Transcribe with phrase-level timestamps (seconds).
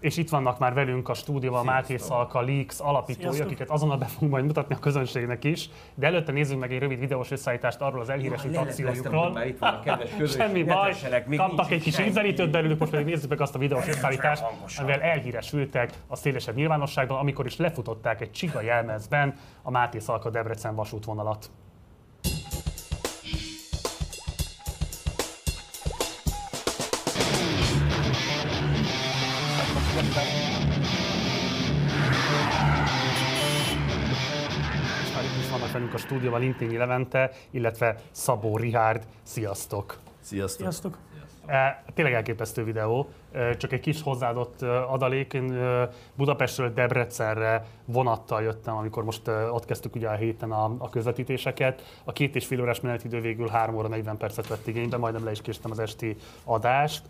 [0.00, 3.46] és itt vannak már velünk a stúdióban Máté Szalka, Leaks alapítói, Sziasztok.
[3.46, 6.98] akiket azonnal be fogunk majd mutatni a közönségnek is, de előtte nézzünk meg egy rövid
[6.98, 9.38] videós összeállítást arról az elhíresült akciójukról.
[10.26, 10.94] Semmi baj,
[11.36, 14.44] kaptak egy kis ízelítőt belőlük, most pedig nézzük meg azt a videós összeállítást,
[14.78, 20.74] amivel elhíresültek a szélesebb nyilvánosságban, amikor is lefutották egy csiga jelmezben a Máté Szalka Debrecen
[20.74, 21.50] vasútvonalat.
[35.50, 39.06] Vannak velünk a stúdióban Lintényi Levente, illetve Szabó Rihárd.
[39.22, 39.98] Sziasztok!
[40.20, 40.60] Sziasztok!
[40.60, 40.98] Sziasztok.
[41.46, 43.08] E, tényleg elképesztő videó,
[43.58, 45.32] csak egy kis hozzáadott e, adalék.
[45.32, 45.58] Én
[46.14, 52.00] Budapestről Debrecenre vonattal jöttem, amikor most ott kezdtük ugye a héten a, a közvetítéseket.
[52.04, 55.30] A két és fél órás menetidő végül 3 óra 40 percet vett igénybe, majdnem le
[55.30, 57.02] is késtem az esti adást.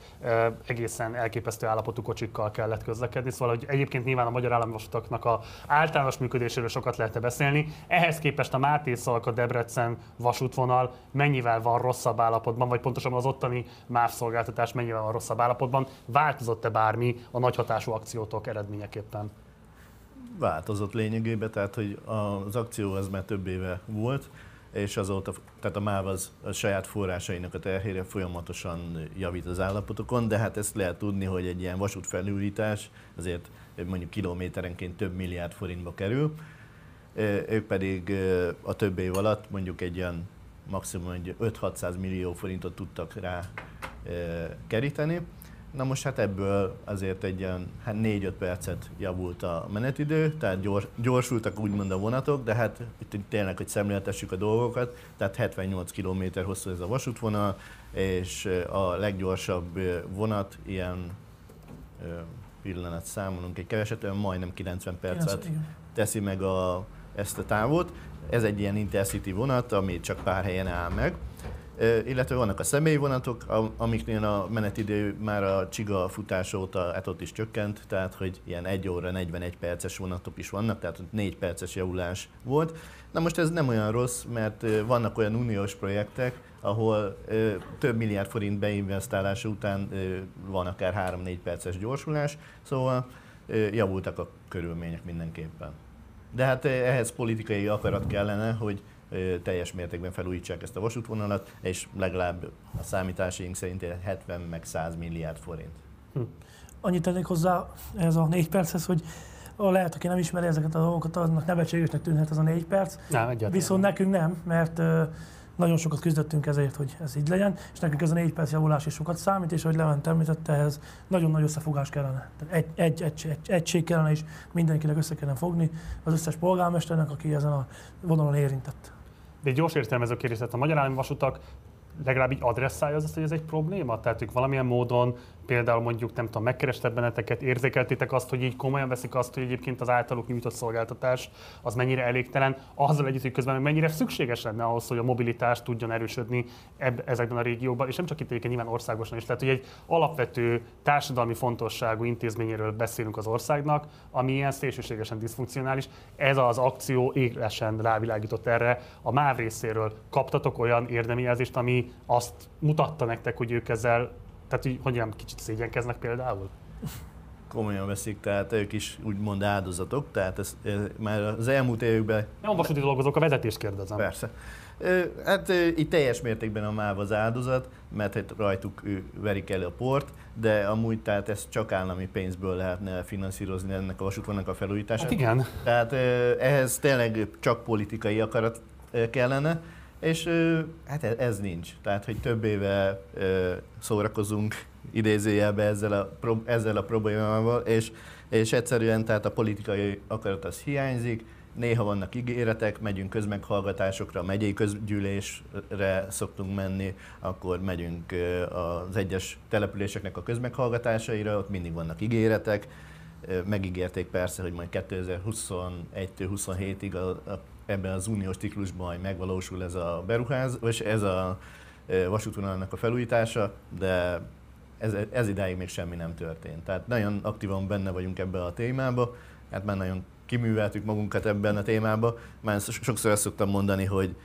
[0.67, 6.19] Egészen elképesztő állapotú kocsikkal kellett közlekedni, szóval hogy egyébként nyilván a magyar államvasutaknak a általános
[6.19, 7.67] működéséről sokat lehet beszélni.
[7.87, 13.65] Ehhez képest a Máté Szalka Debrecen vasútvonal mennyivel van rosszabb állapotban, vagy pontosabban az ottani
[13.87, 15.87] MÁV szolgáltatás mennyivel van rosszabb állapotban.
[16.11, 19.31] Változott-e bármi a nagyhatású akciótok eredményeképpen?
[20.39, 24.31] Változott lényegében, tehát hogy az akció az már több éve volt,
[24.73, 30.29] és azóta, tehát a MÁV az a saját forrásainak a terhére folyamatosan javít az állapotokon,
[30.29, 33.51] de hát ezt lehet tudni, hogy egy ilyen vasútfelújítás azért
[33.87, 36.35] mondjuk kilométerenként több milliárd forintba kerül,
[37.49, 38.13] ők pedig
[38.63, 40.29] a több év alatt mondjuk egy ilyen
[40.71, 43.41] maximum egy 5-600 millió forintot tudtak rá
[44.67, 45.21] keríteni.
[45.79, 50.87] Na most hát ebből azért egy ilyen hát 4-5 percet javult a menetidő, tehát gyors,
[50.97, 56.23] gyorsultak úgymond a vonatok, de hát itt tényleg, hogy szemléltessük a dolgokat, tehát 78 km
[56.45, 57.59] hosszú ez a vasútvonal,
[57.93, 59.81] és a leggyorsabb
[60.15, 61.11] vonat ilyen
[62.63, 65.49] pillanat számolunk egy keveset, majdnem 90 percet
[65.95, 67.93] teszi meg a, ezt a távot.
[68.31, 71.15] Ez egy ilyen intercity vonat, ami csak pár helyen áll meg
[72.07, 73.45] illetve vannak a személyvonatok,
[73.77, 78.67] amiknél a menetidő már a csiga futás óta hát ott is csökkent, tehát hogy ilyen
[78.67, 82.79] 1 óra 41 perces vonatok is vannak, tehát 4 perces javulás volt.
[83.13, 87.17] Na most ez nem olyan rossz, mert vannak olyan uniós projektek, ahol
[87.79, 89.89] több milliárd forint beinvestálása után
[90.47, 93.07] van akár 3-4 perces gyorsulás, szóval
[93.73, 95.73] javultak a körülmények mindenképpen.
[96.35, 98.83] De hát ehhez politikai akarat kellene, hogy
[99.43, 105.37] teljes mértékben felújítsák ezt a vasútvonalat, és legalább a számításaink szerint 70 meg 100 milliárd
[105.37, 105.73] forint.
[106.13, 106.21] Hm.
[106.81, 109.03] Annyit tennék hozzá ez a négy perchez, hogy
[109.57, 112.97] lehet, aki nem ismeri ezeket a dolgokat, annak nevetségesnek tűnhet az a négy perc.
[113.11, 114.81] Nem, Viszont nekünk nem, mert
[115.57, 118.87] nagyon sokat küzdöttünk ezért, hogy ez így legyen, és nekünk ez a négy perc javulás
[118.87, 122.31] is sokat számít, és ahogy Levent említette, ehhez nagyon nagy összefogás kellene.
[122.39, 125.71] Tehát egy, egy, egy, egy egység kellene, és mindenkinek össze kellene fogni,
[126.05, 127.67] az összes polgármesternek, aki ezen a
[128.01, 128.93] vonalon érintett.
[129.43, 131.41] De egy gyors értelmező kérdés, tehát a magyar állami vasutak
[132.05, 134.01] legalább így adresszálja az, hogy ez egy probléma?
[134.01, 135.17] Tehát ők valamilyen módon
[135.49, 139.81] például mondjuk, nem tudom, megkerestek benneteket, érzékeltétek azt, hogy így komolyan veszik azt, hogy egyébként
[139.81, 141.31] az általuk nyújtott szolgáltatás
[141.63, 145.91] az mennyire elégtelen, azzal együtt, hogy közben mennyire szükséges lenne ahhoz, hogy a mobilitás tudjon
[145.93, 146.45] erősödni
[146.77, 149.25] ebb, ezekben a régiókban, és nem csak itt egyébként nyilván országosan is.
[149.25, 155.89] Tehát, hogy egy alapvető társadalmi fontosságú intézményéről beszélünk az országnak, ami ilyen szélsőségesen diszfunkcionális.
[156.17, 158.81] Ez az akció églesen rávilágított erre.
[159.03, 164.65] A MÁV részéről kaptatok olyan érdemi jelzést, ami azt mutatta nektek, hogy ők ezzel tehát,
[164.65, 166.49] hogy hogyan kicsit szégyenkeznek például?
[167.49, 172.27] komolyan veszik, tehát ők is úgymond áldozatok, tehát ez, ez már az elmúlt években...
[172.43, 173.97] Nem vasúti dolgozók, a vezetést kérdezem.
[173.97, 174.31] Persze.
[175.25, 178.83] Hát itt teljes mértékben a MÁV az áldozat, mert hát rajtuk
[179.21, 184.05] verik el a port, de amúgy tehát ezt csak állami pénzből lehetne finanszírozni ennek a
[184.05, 185.03] vasútvonalnak a felújítását.
[185.03, 185.45] Hát igen.
[185.65, 185.93] Tehát
[186.41, 188.63] ehhez tényleg csak politikai akarat
[189.11, 189.61] kellene,
[190.01, 190.29] és
[190.87, 191.69] hát e-, ez nincs.
[191.83, 193.01] Tehát, hogy több éve
[193.79, 194.55] szórakozunk
[194.91, 196.13] idézőjelbe ezzel a,
[196.45, 197.93] ezzel a problémával, és,
[198.29, 201.25] és egyszerűen tehát a politikai akarat az hiányzik,
[201.55, 208.15] néha vannak ígéretek, megyünk közmeghallgatásokra, megyei közgyűlésre szoktunk menni, akkor megyünk
[208.51, 212.69] az egyes településeknek a közmeghallgatásaira, ott mindig vannak ígéretek,
[213.45, 220.05] megígérték persze, hogy majd 2021-27-ig a, a ebben az uniós ciklusban majd megvalósul ez a
[220.07, 221.39] beruház, vagy ez a
[222.09, 224.21] vasútvonalnak a felújítása, de
[224.79, 226.65] ez, ez idáig még semmi nem történt.
[226.65, 229.17] Tehát nagyon aktívan benne vagyunk ebbe a témába,
[229.51, 232.15] hát már nagyon kiműveltük magunkat ebben a témában.
[232.41, 234.17] Már sokszor azt szoktam mondani, hogy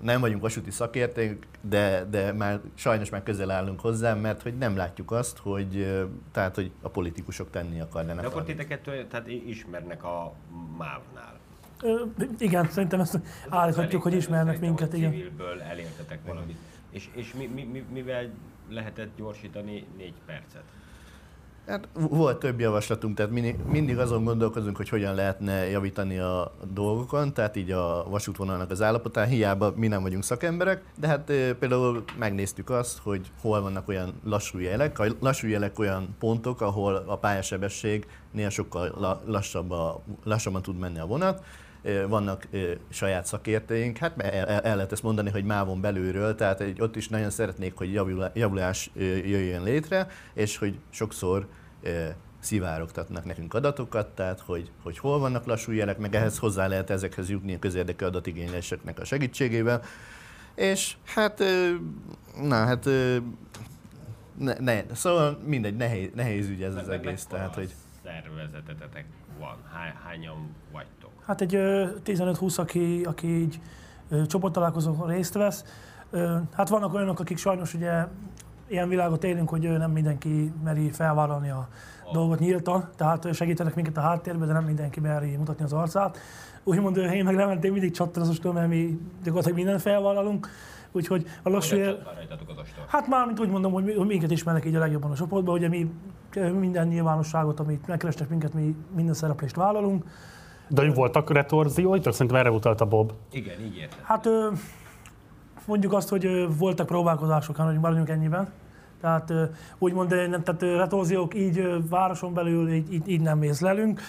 [0.00, 4.76] nem vagyunk vasúti szakértők, de, de már sajnos már közel állunk hozzá, mert hogy nem
[4.76, 6.00] látjuk azt, hogy,
[6.32, 8.22] tehát, hogy a politikusok tenni akarnának.
[8.22, 10.32] De akkor titeket tehát ismernek a
[10.78, 11.40] MÁV-nál?
[12.38, 14.92] Igen, szerintem ezt állíthatjuk, hogy ismernek minket.
[14.92, 15.10] Igen.
[15.10, 16.56] Civilből elértetek valamit.
[16.90, 18.30] És, és mi, mi, mi, mivel
[18.68, 20.62] lehetett gyorsítani négy percet?
[21.66, 27.32] Hát volt több javaslatunk, tehát mindig, mindig azon gondolkozunk, hogy hogyan lehetne javítani a dolgokon,
[27.32, 31.24] tehát így a vasútvonalnak az állapotán, hiába mi nem vagyunk szakemberek, de hát
[31.58, 34.98] például megnéztük azt, hogy hol vannak olyan lassú jelek.
[34.98, 40.98] A lassú jelek olyan pontok, ahol a pályasebesség néha sokkal lassabb a, lassabban tud menni
[40.98, 41.44] a vonat,
[42.08, 42.48] vannak
[42.88, 47.30] saját szakértőink, hát el, el lehet ezt mondani, hogy mávon belülről, tehát ott is nagyon
[47.30, 47.92] szeretnék, hogy
[48.34, 51.46] javulás jöjjön létre, és hogy sokszor
[52.38, 57.30] szivárogtatnak nekünk adatokat, tehát hogy, hogy hol vannak lassú jelek, meg ehhez hozzá lehet ezekhez
[57.30, 59.82] jutni a közérdekű adatigényléseknek a segítségével.
[60.54, 61.42] És hát,
[62.42, 62.84] na hát,
[64.38, 67.24] ne, ne, szóval mindegy, nehéz, nehéz ügy ez az egész.
[67.24, 67.74] Tehát, hogy
[68.04, 69.04] szervezetetek
[69.38, 69.56] van?
[69.72, 71.11] Hány, hányan vagytok?
[71.26, 71.58] Hát egy
[72.04, 73.60] 15-20, aki, aki így
[74.26, 75.64] csoporttalálkozókon részt vesz.
[76.52, 78.06] Hát vannak olyanok, akik sajnos ugye
[78.66, 81.68] ilyen világot élünk, hogy nem mindenki meri felvállalni a
[82.12, 86.18] dolgot nyíltan, tehát segítenek minket a háttérben, de nem mindenki meri mutatni az arcát.
[86.64, 90.48] Úgymond én meg Leventén mindig csattanozostól, mert mi gyakorlatilag mindent felvállalunk.
[90.92, 92.02] Úgyhogy a lassú él...
[92.86, 95.92] Hát már, mint úgy mondom, hogy minket ismernek így a legjobban a csoportban, ugye mi
[96.58, 100.04] minden nyilvánosságot, amit megkerestek minket, mi minden szereplést vállalunk.
[100.68, 102.12] De hogy voltak retorzióitok?
[102.12, 103.12] Szerintem erre utalt a Bob.
[103.32, 103.98] Igen, így értem.
[104.02, 104.28] Hát
[105.66, 108.48] mondjuk azt, hogy voltak próbálkozások, hogy maradjunk ennyiben.
[109.00, 109.32] Tehát
[109.78, 110.08] úgymond,
[110.44, 114.00] tehát retorziók így városon belül így, így, így nem észlelünk.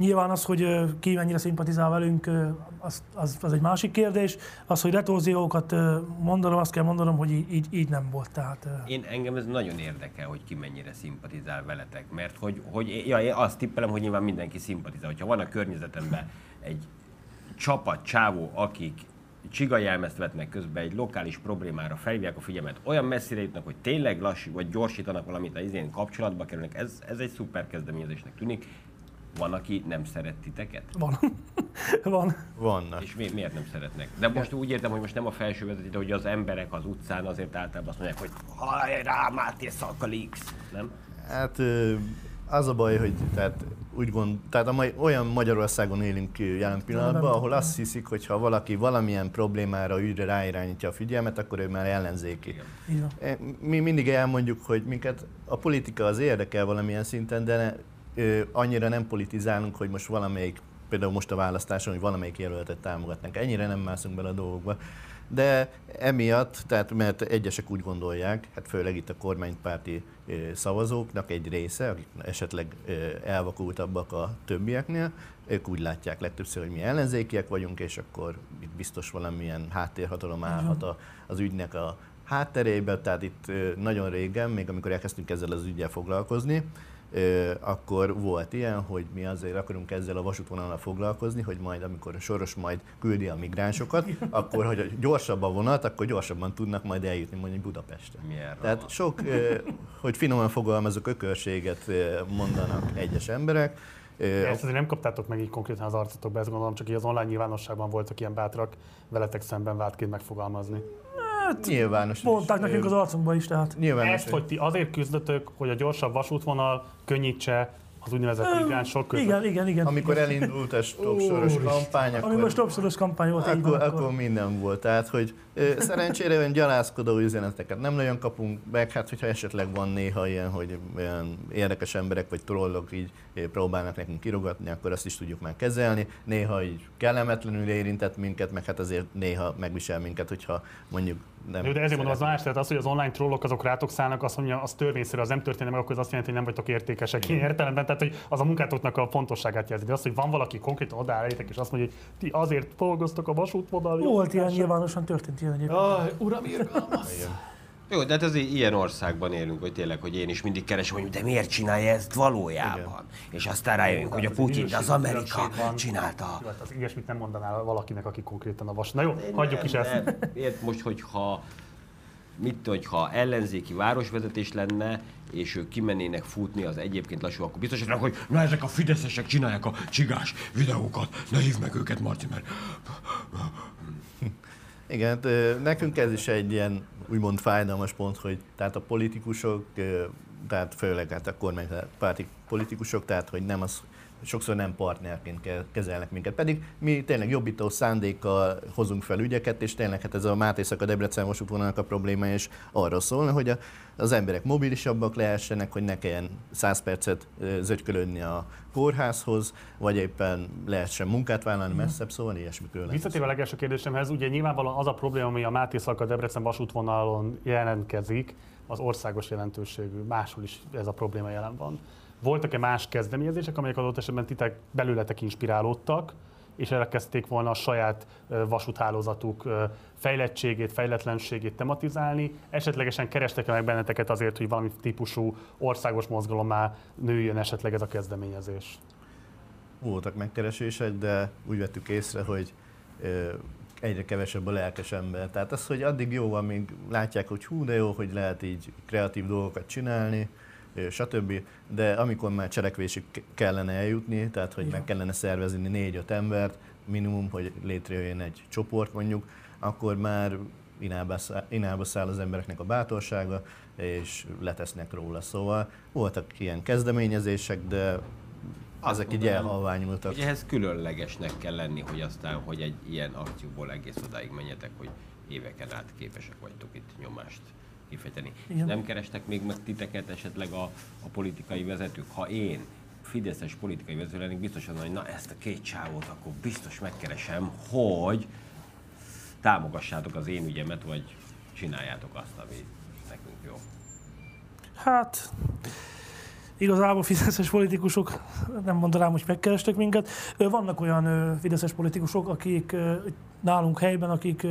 [0.00, 0.66] Nyilván az, hogy
[1.00, 2.30] ki mennyire szimpatizál velünk,
[2.78, 4.36] az, az, az egy másik kérdés.
[4.66, 5.74] Az, hogy retorziókat
[6.18, 8.30] mondanom, azt kell mondanom, hogy így, így nem volt.
[8.30, 13.20] Tehát, én engem ez nagyon érdekel, hogy ki mennyire szimpatizál veletek, mert hogy, hogy ja,
[13.20, 15.06] én azt tippelem, hogy nyilván mindenki szimpatizál.
[15.06, 16.30] Hogyha van a környezetemben
[16.60, 16.84] egy
[17.56, 19.00] csapat, csávó, akik
[19.48, 24.52] csigajelmezt vetnek közben egy lokális problémára, felhívják a figyelmet, olyan messzire jutnak, hogy tényleg lassú,
[24.52, 28.66] vagy gyorsítanak valamit az izén kapcsolatba kerülnek, ez, ez egy szuper kezdeményezésnek tűnik.
[29.38, 30.82] Van, aki nem szeret titeket?
[30.98, 31.18] Van.
[32.04, 32.36] Van.
[32.56, 33.02] Vannak.
[33.02, 34.08] És mi, miért nem szeretnek?
[34.18, 37.26] De most úgy értem, hogy most nem a felső vezető, hogy az emberek az utcán
[37.26, 40.90] azért általában azt mondják, hogy hajrá, Máté Szakalix, nem?
[41.28, 41.58] Hát
[42.46, 47.32] az a baj, hogy tehát úgy gond, tehát a mai, olyan Magyarországon élünk jelen pillanatban,
[47.32, 51.86] ahol azt hiszik, hogy ha valaki valamilyen problémára ügyre ráirányítja a figyelmet, akkor ő már
[51.86, 52.54] ellenzéki.
[52.88, 53.06] Igen.
[53.20, 57.76] E, mi mindig elmondjuk, hogy minket a politika az érdekel valamilyen szinten, de
[58.52, 63.36] annyira nem politizálunk, hogy most valamelyik, például most a választáson, hogy valamelyik jelöltet támogatnak.
[63.36, 64.76] Ennyire nem mászunk bele a dolgokba.
[65.28, 70.02] De emiatt, tehát mert egyesek úgy gondolják, hát főleg itt a kormánypárti
[70.54, 72.76] szavazóknak egy része, akik esetleg
[73.24, 75.12] elvakultabbak a többieknél,
[75.46, 80.84] ők úgy látják legtöbbször, hogy mi ellenzékiek vagyunk, és akkor itt biztos valamilyen háttérhatalom állhat
[81.26, 86.62] az ügynek a hátterébe, tehát itt nagyon régen, még amikor elkezdtünk ezzel az ügyel foglalkozni,
[87.60, 92.20] akkor volt ilyen, hogy mi azért akarunk ezzel a vasútvonalra foglalkozni, hogy majd amikor a
[92.20, 97.38] Soros majd küldi a migránsokat, akkor, hogy gyorsabb a vonat, akkor gyorsabban tudnak majd eljutni
[97.38, 98.20] mondjuk Budapestre.
[98.28, 99.20] Milyen Tehát sok,
[100.00, 101.90] hogy finoman fogalmazok, ökörséget
[102.28, 103.78] mondanak egyes emberek,
[104.20, 107.24] ezt azért nem kaptátok meg így konkrétan az arcotokba, ezt gondolom, csak így az online
[107.24, 108.72] nyilvánosságban voltak ilyen bátrak
[109.08, 110.82] veletek szemben vádként megfogalmazni.
[111.56, 112.22] Hát, nyilvános.
[112.22, 113.76] Mondták nekünk az arcunkba is, tehát.
[113.78, 114.14] Nyilvános.
[114.14, 119.24] Ezt, hogy ti azért küzdötök, hogy a gyorsabb vasútvonal könnyítse az úgynevezett migránsok között.
[119.24, 119.86] Igen, igen, igen.
[119.86, 122.30] Amikor elindult a stopsoros kampány, akkor...
[122.30, 124.80] Amikor stopsoros kampány volt, akkor, akkor, akkor minden volt.
[124.80, 125.34] Tehát, hogy
[125.78, 130.78] szerencsére olyan gyalászkodó üzeneteket nem nagyon kapunk meg, hát hogyha esetleg van néha ilyen, hogy
[130.96, 133.10] olyan érdekes emberek vagy trollok így
[133.52, 136.06] próbálnak nekünk kirogatni, akkor azt is tudjuk már kezelni.
[136.24, 141.18] Néha így kellemetlenül érintett minket, meg hát azért néha megvisel minket, hogyha mondjuk
[141.50, 141.62] nem.
[141.62, 144.36] De ezért mondom, az más, tehát az, hogy az online trollok azok rátok szállnak, azt
[144.36, 147.28] mondja, az törvényszerű, az nem történik meg, akkor az azt jelenti, hogy nem vagytok értékesek.
[147.28, 149.84] Én értelemben, tehát hogy az a munkátoknak a fontosságát jelzi.
[149.84, 153.32] De az, hogy van valaki konkrétan odáll és azt mondja, hogy ti azért dolgoztok a
[153.32, 153.98] vasútvonal.
[153.98, 155.78] Volt ilyen, nyilvánosan történt ilyen egyébként.
[155.78, 156.42] Oh, uram.
[157.90, 161.10] Jó, de hát ez ilyen országban élünk, hogy tényleg, hogy én is mindig keresem, hogy
[161.10, 163.04] de miért csinálja ezt valójában.
[163.08, 163.30] Igen.
[163.30, 166.24] És aztán rájövünk, hogy a Putyin, de az Amerika csinálta.
[166.24, 168.90] Hát az ilyesmit nem mondanál valakinek, aki konkrétan a vas.
[168.90, 170.16] Na jó, hagyjuk is ezt.
[170.34, 171.42] Ért most, hogyha
[172.36, 175.00] mit hogyha ellenzéki városvezetés lenne,
[175.32, 179.66] és ők kimennének futni az egyébként lassú, akkor biztos, hogy na ezek a fideszesek csinálják
[179.66, 182.46] a csigás videókat, ne hívd meg őket, Marci, mert...
[184.86, 185.28] Igen, hát,
[185.62, 189.66] nekünk ez is egy ilyen úgymond fájdalmas pont, hogy tehát a politikusok,
[190.48, 193.82] tehát főleg hát a kormánypárti politikusok, tehát hogy nem az,
[194.22, 196.34] sokszor nem partnerként kezelnek minket.
[196.34, 200.84] Pedig mi tényleg jobbító szándékkal hozunk fel ügyeket, és tényleg hát ez a Máté a
[200.84, 203.58] Debrecen vasútvonalnak a probléma, és arról szólna, hogy a,
[203.96, 207.26] az emberek mobilisabbak lehessenek, hogy ne kelljen 100 percet
[207.60, 212.92] zögykölődni a kórházhoz, vagy éppen lehessen munkát vállalni messzebb, szóval ilyesmikről lesz.
[212.92, 217.38] Visszatérve a legelső kérdésemhez, ugye nyilvánvalóan az a probléma, ami a Máté a Debrecen vasútvonalon
[217.42, 218.34] jelentkezik,
[218.66, 221.80] az országos jelentőségű, máshol is ez a probléma jelen van.
[222.22, 226.12] Voltak-e más kezdeményezések, amelyek adott esetben titek belőletek inspirálódtak,
[226.56, 228.06] és elkezdték volna a saját
[228.48, 229.48] vasúthálózatuk
[229.94, 232.34] fejlettségét, fejletlenségét tematizálni.
[232.50, 238.78] Esetlegesen kerestek-e meg benneteket azért, hogy valami típusú országos mozgalommá nőjön esetleg ez a kezdeményezés?
[239.78, 242.54] Voltak megkeresések, de úgy vettük észre, hogy
[243.80, 245.28] egyre kevesebb a lelkes ember.
[245.28, 249.26] Tehát az, hogy addig jó, amíg látják, hogy hú, de jó, hogy lehet így kreatív
[249.26, 250.28] dolgokat csinálni,
[250.90, 251.42] stb.
[251.68, 257.52] De amikor már cselekvésig kellene eljutni, tehát hogy meg kellene szervezni négy-öt embert, minimum, hogy
[257.62, 260.38] létrejöjjön egy csoport mondjuk, akkor már
[261.48, 263.42] inába száll az embereknek a bátorsága,
[263.76, 265.20] és letesznek róla.
[265.20, 267.98] Szóval voltak ilyen kezdeményezések, de
[268.80, 270.18] azt ezek így elhalványultak.
[270.18, 274.88] Ehhez különlegesnek kell lenni, hogy aztán, hogy egy ilyen akcióból egész odáig menjetek, hogy
[275.28, 277.40] éveken át képesek vagytok itt nyomást
[277.90, 278.32] kifejteni.
[278.46, 278.66] Igen.
[278.66, 280.62] Nem kerestek még meg titeket esetleg a,
[281.02, 282.10] a politikai vezetők?
[282.12, 282.60] Ha én
[283.02, 287.50] fideszes politikai vezető lennék, biztos az, hogy na ezt a két csávót akkor biztos megkeresem,
[287.68, 288.26] hogy
[289.40, 291.16] támogassátok az én ügyemet, vagy
[291.52, 292.64] csináljátok azt, ami
[293.08, 293.60] nekünk jó.
[294.74, 295.30] Hát,
[296.60, 298.22] igazából fideszes politikusok,
[298.64, 300.08] nem mondanám, hogy megkerestek minket.
[300.36, 302.76] Vannak olyan fideszes politikusok, akik
[303.40, 304.46] nálunk helyben, akik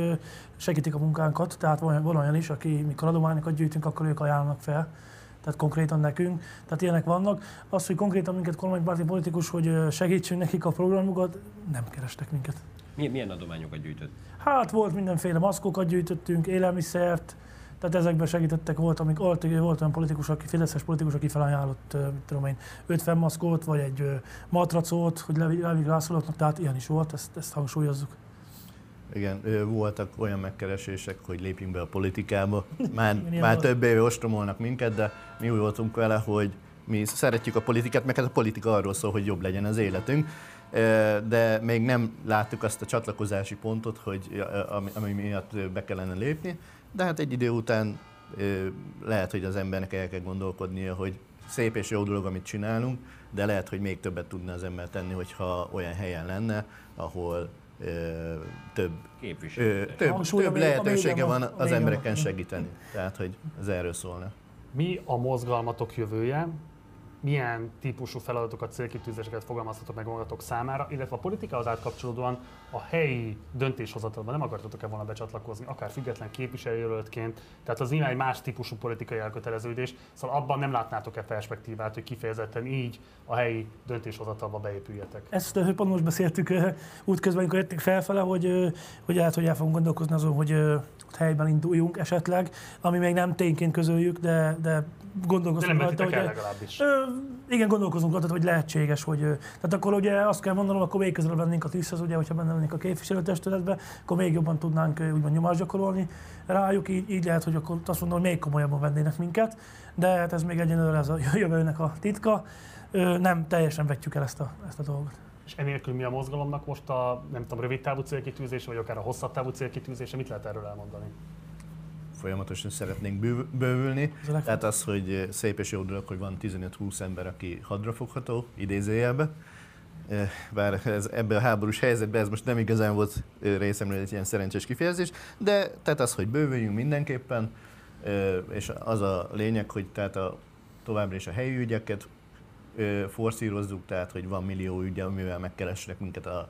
[0.56, 4.88] segítik a munkánkat, tehát van, olyan is, aki mikor adományokat gyűjtünk, akkor ők ajánlanak fel
[5.40, 7.44] tehát konkrétan nekünk, tehát ilyenek vannak.
[7.68, 11.38] Az, hogy konkrétan minket kormánypárti politikus, hogy segítsünk nekik a programukat,
[11.72, 12.54] nem kerestek minket.
[12.94, 14.10] Milyen, milyen adományokat gyűjtött?
[14.38, 17.36] Hát volt mindenféle maszkokat gyűjtöttünk, élelmiszert,
[17.80, 21.96] tehát ezekben segítettek, volt, amik, volt, volt olyan politikus, aki, fideszes politikus, aki felajánlott,
[22.26, 22.56] tudom én,
[22.86, 28.08] 50 maszkot, vagy egy matracot, hogy levig rászólóknak, tehát ilyen is volt, ezt, ezt hangsúlyozzuk.
[29.14, 32.64] Igen, voltak olyan megkeresések, hogy lépjünk be a politikába.
[32.94, 36.52] Már, már több éve ostromolnak minket, de mi úgy voltunk vele, hogy
[36.84, 40.28] mi szeretjük a politikát, meg hát a politika arról szól, hogy jobb legyen az életünk.
[41.28, 46.58] De még nem láttuk azt a csatlakozási pontot, hogy ami, ami miatt be kellene lépni.
[46.92, 47.98] De hát egy idő után
[49.04, 51.18] lehet, hogy az embernek el kell gondolkodnia, hogy
[51.48, 52.98] szép és jó dolog, amit csinálunk,
[53.30, 56.64] de lehet, hogy még többet tudna az ember tenni, hogyha olyan helyen lenne,
[56.96, 57.48] ahol
[58.72, 58.92] több,
[59.56, 62.68] ö, több, több lehetősége van az embereken segíteni.
[62.92, 64.32] Tehát, hogy ez erről szólna.
[64.72, 66.48] Mi a mozgalmatok jövője?
[67.20, 72.38] milyen típusú feladatokat, célkitűzéseket fogalmaztatok meg magatok számára, illetve a politikához átkapcsolódóan
[72.70, 78.40] a helyi döntéshozatalban nem akartatok-e volna becsatlakozni, akár független képviselőjelöltként, tehát az nyilván egy más
[78.40, 85.22] típusú politikai elköteleződés, szóval abban nem látnátok-e perspektívát, hogy kifejezetten így a helyi döntéshozatalba beépüljetek?
[85.28, 86.52] Ezt pont most beszéltük
[87.04, 88.72] útközben, amikor jöttünk felfele, hogy,
[89.04, 92.50] hogy lehet, hogy el fogunk gondolkozni azon, hogy ott helyben induljunk esetleg,
[92.80, 94.84] ami még nem tényként közöljük, de, de
[95.26, 96.12] gondolkozunk de rajta, hogy...
[96.12, 96.80] legalábbis.
[96.80, 97.02] Ö,
[97.48, 99.18] igen, gondolkozunk rajta, hogy lehetséges, hogy...
[99.18, 102.52] Tehát akkor ugye azt kell mondanom, akkor még közelebb lennénk a tűzhez, ugye, hogyha benne
[102.60, 106.08] lennénk a képviselőtestületbe, akkor még jobban tudnánk úgymond nyomást gyakorolni
[106.46, 109.56] rájuk, így, így lehet, hogy akkor azt mondom, hogy még komolyabban vennének minket,
[109.94, 112.44] de hát ez még egyenlőre ez a jövőnek a titka.
[113.20, 115.18] Nem teljesen vetjük el ezt a, ezt a dolgot.
[115.46, 119.00] És enélkül mi a mozgalomnak most a, nem tudom, rövid távú célkitűzése, vagy akár a
[119.00, 121.06] hosszabb távú célkitűzése, mit lehet erről elmondani?
[122.20, 123.20] Folyamatosan szeretnénk
[123.52, 124.12] bővülni.
[124.44, 129.30] Tehát az, hogy szép és jó dolog, hogy van 15-20 ember, aki hadrafogható, idézőjelbe.
[130.52, 134.66] Bár ez, ebben a háborús helyzetben ez most nem igazán volt részemről egy ilyen szerencsés
[134.66, 137.52] kifejezés, de tehát az, hogy bővüljünk mindenképpen,
[138.50, 140.38] és az a lényeg, hogy tehát a,
[140.84, 142.08] továbbra is a helyi ügyeket
[143.08, 146.48] forszírozzuk, tehát hogy van millió ügy, amivel megkeresnek minket a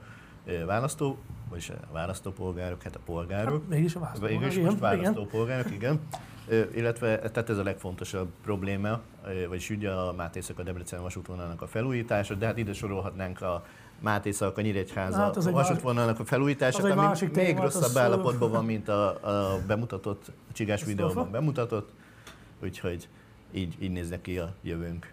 [0.67, 3.61] választó, vagyis a választópolgárok, hát a polgárok.
[3.61, 4.49] Hát, mégis a választópolgárok.
[4.49, 6.00] Mégis most választópolgárok, igen.
[6.75, 9.00] Illetve tehát ez a legfontosabb probléma,
[9.49, 13.64] vagyis ugye a Máté a Debrecen vasútvonalnak a felújítása, de hát ide sorolhatnánk a
[14.00, 18.64] Máté a Nyíregyháza hát a vasútvonalnak a felújítását, ami még téma, rosszabb az állapotban van,
[18.75, 19.09] mint a,
[19.54, 21.90] a bemutatott, a csigás videóban bemutatott,
[22.62, 23.09] úgyhogy
[23.52, 25.12] így, így néz ki a jövőnk.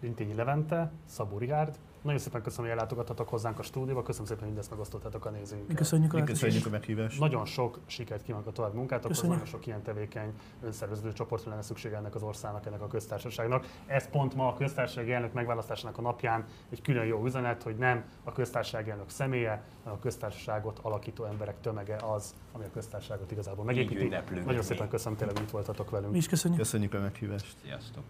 [0.00, 4.52] Rintényi Levente, Szabó Rihárd, nagyon szépen köszönöm, hogy ellátogattatok hozzánk a stúdióba, köszönöm szépen, hogy
[4.52, 5.72] mindezt megosztottatok a nézőinkkel.
[5.72, 7.20] Mi köszönjük, Mi köszönjük a meghívást.
[7.20, 10.32] Nagyon sok sikert kívánok a tovább munkátokhoz, nagyon sok ilyen tevékeny
[10.62, 13.66] önszervező csoportra lenne szüksége ennek az országnak, ennek a köztársaságnak.
[13.86, 18.04] Ez pont ma a köztársasági elnök megválasztásának a napján egy külön jó üzenet, hogy nem
[18.24, 23.64] a köztársasági elnök személye, hanem a köztársaságot alakító emberek tömege az, ami a köztársaságot igazából
[23.64, 24.14] megépíti.
[24.44, 26.12] Nagyon szépen köszönöm tényleg, hogy itt voltatok velünk.
[26.12, 26.60] Mi is köszönjük.
[26.60, 27.56] Köszönjük a meghívást.
[27.62, 28.04] Sziasztok.